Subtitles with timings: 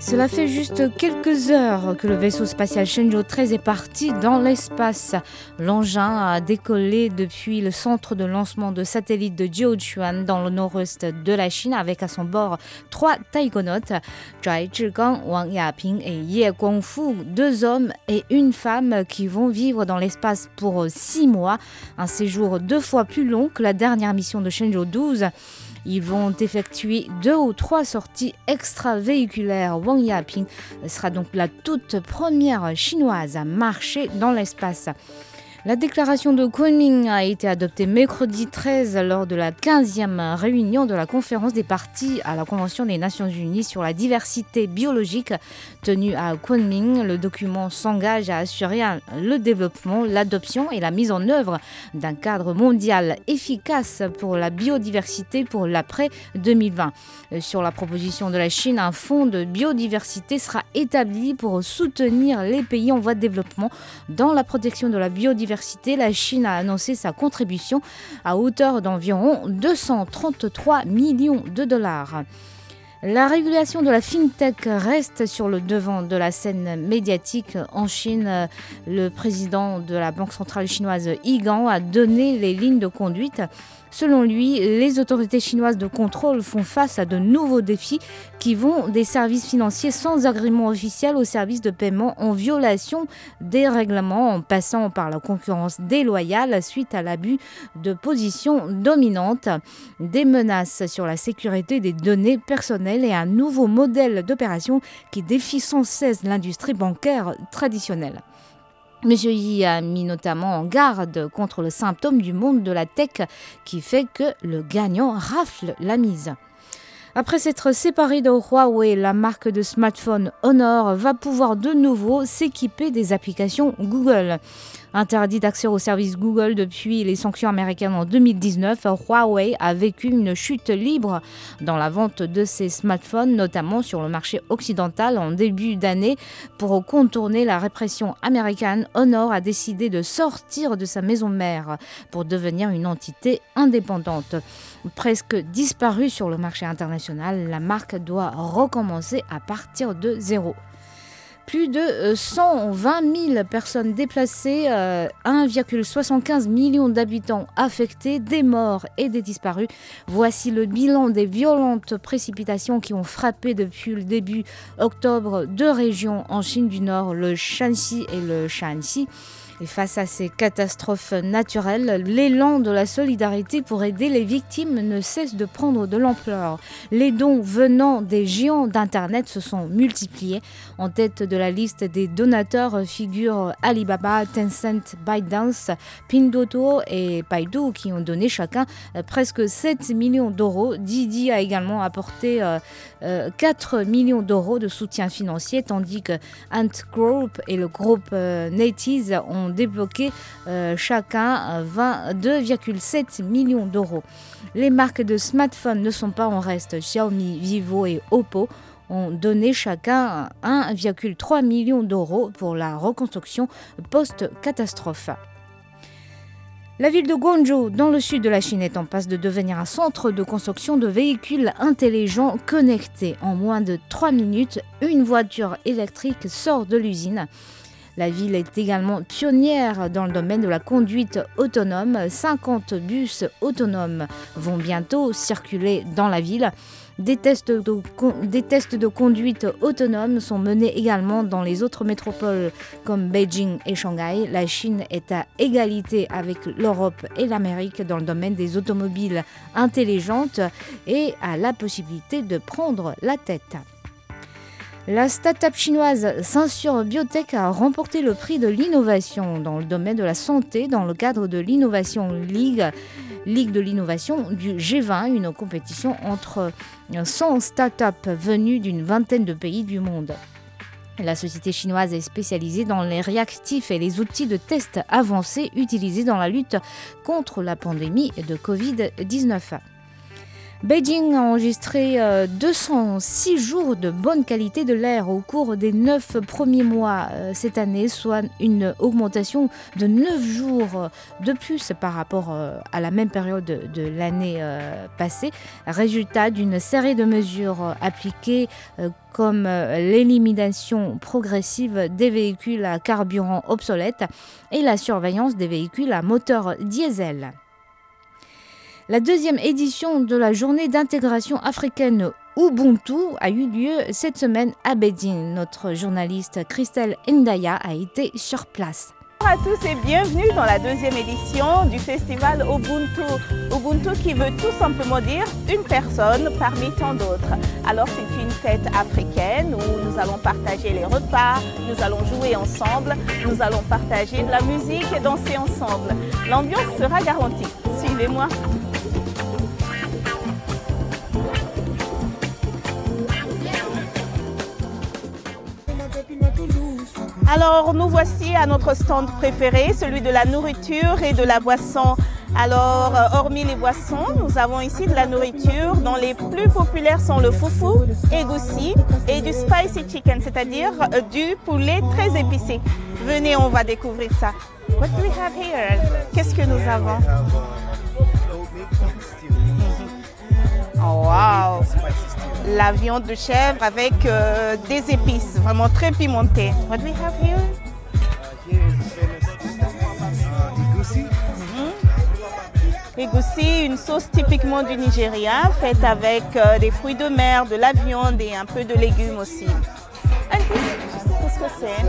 [0.00, 5.14] Cela fait juste quelques heures que le vaisseau spatial Shenzhou 13 est parti dans l'espace.
[5.58, 11.04] L'engin a décollé depuis le centre de lancement de satellites de Jiuquan dans le nord-ouest
[11.04, 12.56] de la Chine avec à son bord
[12.88, 13.92] trois taïkonautes,
[14.42, 19.84] Zhai Zhigang, Wang Yaping et Ye Guangfu, deux hommes et une femme qui vont vivre
[19.84, 21.58] dans l'espace pour six mois,
[21.98, 25.26] un séjour deux fois plus long que la dernière mission de Shenzhou 12.
[25.86, 29.78] Ils vont effectuer deux ou trois sorties extravéhiculaires.
[29.78, 30.46] Wang Yaping
[30.86, 34.88] sera donc la toute première chinoise à marcher dans l'espace.
[35.66, 40.94] La déclaration de Kunming a été adoptée mercredi 13 lors de la 15e réunion de
[40.94, 45.34] la conférence des parties à la Convention des Nations Unies sur la diversité biologique
[45.82, 47.02] tenue à Kunming.
[47.02, 48.80] Le document s'engage à assurer
[49.20, 51.58] le développement, l'adoption et la mise en œuvre
[51.92, 56.90] d'un cadre mondial efficace pour la biodiversité pour l'après 2020.
[57.32, 62.44] Euh, Sur la proposition de la Chine, un fonds de biodiversité sera établi pour soutenir
[62.44, 63.70] les pays en voie de développement
[64.08, 65.49] dans la protection de la biodiversité.
[65.96, 67.80] La Chine a annoncé sa contribution
[68.24, 72.22] à hauteur d'environ 233 millions de dollars.
[73.02, 78.46] La régulation de la fintech reste sur le devant de la scène médiatique en Chine.
[78.86, 83.40] Le président de la Banque centrale chinoise Yigang a donné les lignes de conduite.
[83.90, 87.98] Selon lui, les autorités chinoises de contrôle font face à de nouveaux défis
[88.38, 93.06] qui vont des services financiers sans agrément officiel aux services de paiement en violation
[93.40, 97.38] des règlements en passant par la concurrence déloyale suite à l'abus
[97.82, 99.48] de position dominante,
[99.98, 105.60] des menaces sur la sécurité des données personnelles et un nouveau modèle d'opération qui défie
[105.60, 108.22] sans cesse l'industrie bancaire traditionnelle.
[109.02, 113.26] Monsieur Yi a mis notamment en garde contre le symptôme du monde de la tech
[113.64, 116.34] qui fait que le gagnant rafle la mise.
[117.14, 122.90] Après s'être séparé de Huawei, la marque de smartphone Honor va pouvoir de nouveau s'équiper
[122.90, 124.38] des applications Google.
[124.92, 130.34] Interdit d'accès aux services Google depuis les sanctions américaines en 2019, Huawei a vécu une
[130.34, 131.22] chute libre
[131.60, 136.16] dans la vente de ses smartphones, notamment sur le marché occidental en début d'année.
[136.58, 141.78] Pour contourner la répression américaine, Honor a décidé de sortir de sa maison mère
[142.10, 144.34] pour devenir une entité indépendante.
[144.96, 150.56] Presque disparue sur le marché international, la marque doit recommencer à partir de zéro.
[151.50, 159.08] Plus de euh, 120 000 personnes déplacées, euh, 1,75 million d'habitants affectés, des morts et
[159.08, 159.66] des disparus.
[160.06, 164.44] Voici le bilan des violentes précipitations qui ont frappé depuis le début
[164.78, 169.08] octobre deux régions en Chine du Nord, le Shanxi et le Shanxi.
[169.62, 175.00] Et face à ces catastrophes naturelles, l'élan de la solidarité pour aider les victimes ne
[175.02, 176.58] cesse de prendre de l'ampleur.
[176.90, 180.40] Les dons venant des géants d'Internet se sont multipliés.
[180.78, 185.70] En tête de la liste des donateurs figurent Alibaba, Tencent, ByteDance,
[186.08, 188.64] Pinduoduo et Baidu qui ont donné chacun
[188.96, 190.76] euh, presque 7 millions d'euros.
[190.76, 192.58] Didi a également apporté euh,
[193.02, 196.12] euh, 4 millions d'euros de soutien financier tandis que
[196.52, 200.12] Ant Group et le groupe euh, NetEase débloqué
[200.46, 204.02] euh, chacun euh, 22,7 millions d'euros.
[204.54, 206.78] Les marques de smartphones ne sont pas en reste.
[206.78, 208.48] Xiaomi, Vivo et Oppo
[208.88, 213.48] ont donné chacun 1,3 million d'euros pour la reconstruction
[213.90, 215.10] post-catastrophe.
[216.80, 219.58] La ville de Guangzhou, dans le sud de la Chine, est en passe de devenir
[219.58, 223.16] un centre de construction de véhicules intelligents connectés.
[223.20, 227.26] En moins de 3 minutes, une voiture électrique sort de l'usine.
[228.00, 232.08] La ville est également pionnière dans le domaine de la conduite autonome.
[232.08, 234.06] 50 bus autonomes
[234.36, 236.50] vont bientôt circuler dans la ville.
[236.98, 242.52] Des tests, de, conduite autonome sont menés également dans les autres métropoles
[242.84, 244.26] comme Beijing et Shanghai.
[244.32, 249.24] La Chine est à égalité avec l'Europe et l'Amérique dans le domaine des automobiles
[249.54, 250.40] intelligentes
[250.86, 253.58] et a la possibilité de prendre la tête.
[254.88, 260.02] La start-up chinoise Censure Biotech a remporté le prix de l'innovation dans le domaine de
[260.02, 262.64] la santé dans le cadre de l'Innovation League,
[263.26, 266.50] Ligue de l'innovation du G20, une compétition entre
[267.04, 270.14] 100 start-up venues d'une vingtaine de pays du monde.
[270.98, 276.04] La société chinoise est spécialisée dans les réactifs et les outils de test avancés utilisés
[276.04, 276.56] dans la lutte
[277.04, 279.60] contre la pandémie de Covid-19.
[280.62, 281.96] Beijing a enregistré
[282.28, 287.30] 206 euh, jours de bonne qualité de l'air au cours des 9 premiers mois euh,
[287.32, 290.90] cette année, soit une augmentation de 9 jours
[291.24, 294.44] de plus par rapport euh, à la même période de l'année
[294.98, 295.30] passée,
[295.66, 298.48] résultat d'une série de mesures appliquées
[299.14, 304.04] comme l'élimination progressive des véhicules à carburant obsolètes
[304.52, 307.32] et la surveillance des véhicules à moteur diesel.
[308.90, 314.74] La deuxième édition de la journée d'intégration africaine Ubuntu a eu lieu cette semaine à
[314.74, 315.32] Beijing.
[315.32, 318.92] Notre journaliste Christelle Ndaya a été sur place.
[319.20, 323.02] Bonjour à tous et bienvenue dans la deuxième édition du festival Ubuntu.
[323.56, 327.36] Ubuntu qui veut tout simplement dire une personne parmi tant d'autres.
[327.68, 331.38] Alors c'est une fête africaine où nous allons partager les repas,
[331.68, 335.94] nous allons jouer ensemble, nous allons partager de la musique et danser ensemble.
[336.28, 337.46] L'ambiance sera garantie.
[337.84, 338.26] Suivez-moi.
[347.32, 351.94] Alors nous voici à notre stand préféré, celui de la nourriture et de la boisson.
[352.36, 357.00] Alors, euh, hormis les boissons, nous avons ici de la nourriture dont les plus populaires
[357.00, 358.74] sont le foufou, egoussi
[359.06, 362.60] et du spicy chicken, c'est-à-dire euh, du poulet très épicé.
[363.06, 364.32] Venez, on va découvrir ça.
[364.80, 365.78] What do we have here?
[366.12, 366.98] Qu'est-ce que nous avons?
[370.82, 371.62] Oh, wow!
[372.46, 376.52] La viande de chèvre avec euh, des épices, vraiment très pimentées.
[376.68, 377.40] What do we have here?
[382.96, 387.72] Egusi, une sauce typiquement du Nigeria, faite avec euh, des fruits de mer, de la
[387.72, 389.46] viande et un peu de légumes aussi.
[390.30, 391.82] Qu'est-ce que c'est?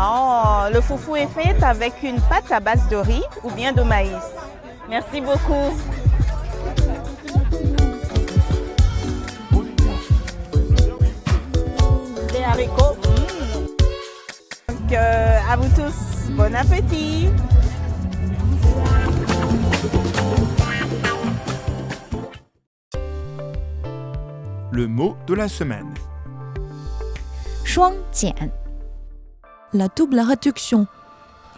[0.00, 3.82] Oh, le foufou est fait avec une pâte à base de riz ou bien de
[3.82, 4.12] maïs.
[4.88, 5.76] Merci beaucoup.
[14.68, 17.28] Donc, euh, à vous tous, bon appétit.
[24.72, 25.92] Le mot de la semaine.
[29.74, 30.86] La double réduction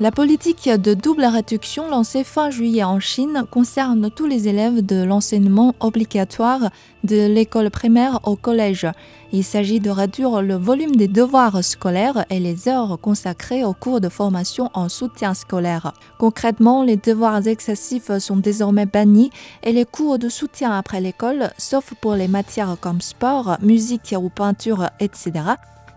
[0.00, 5.02] la politique de double réduction lancée fin juillet en Chine concerne tous les élèves de
[5.02, 6.70] l'enseignement obligatoire
[7.04, 8.86] de l'école primaire au collège.
[9.32, 14.00] Il s'agit de réduire le volume des devoirs scolaires et les heures consacrées aux cours
[14.00, 15.92] de formation en soutien scolaire.
[16.18, 19.30] Concrètement, les devoirs excessifs sont désormais bannis
[19.62, 24.30] et les cours de soutien après l'école, sauf pour les matières comme sport, musique ou
[24.30, 25.42] peinture, etc.,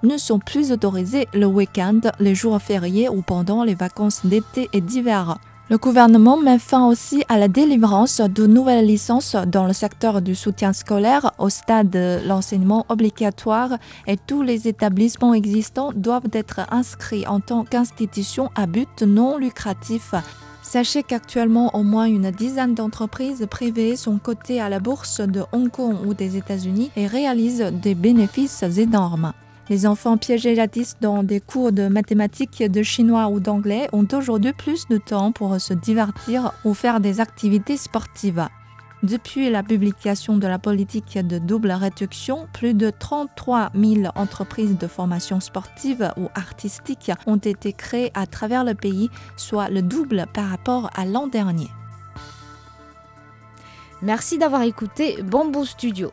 [0.04, 4.82] ne sont plus autorisés le week-end, les jours fériés ou pendant les vacances d'été et
[4.82, 5.38] d'hiver.
[5.70, 10.36] Le gouvernement met fin aussi à la délivrance de nouvelles licences dans le secteur du
[10.36, 17.26] soutien scolaire au stade de l'enseignement obligatoire et tous les établissements existants doivent être inscrits
[17.28, 20.14] en tant qu'institutions à but non lucratif.
[20.62, 25.72] Sachez qu'actuellement, au moins une dizaine d'entreprises privées sont cotées à la bourse de Hong
[25.72, 29.34] Kong ou des États-Unis et réalisent des bénéfices énormes.
[29.70, 34.52] Les enfants piégés jadis dans des cours de mathématiques, de chinois ou d'anglais ont aujourd'hui
[34.52, 38.46] plus de temps pour se divertir ou faire des activités sportives.
[39.04, 44.88] Depuis la publication de la politique de double réduction, plus de 33 000 entreprises de
[44.88, 50.50] formation sportive ou artistique ont été créées à travers le pays, soit le double par
[50.50, 51.70] rapport à l'an dernier.
[54.02, 56.12] Merci d'avoir écouté Bamboo Studio.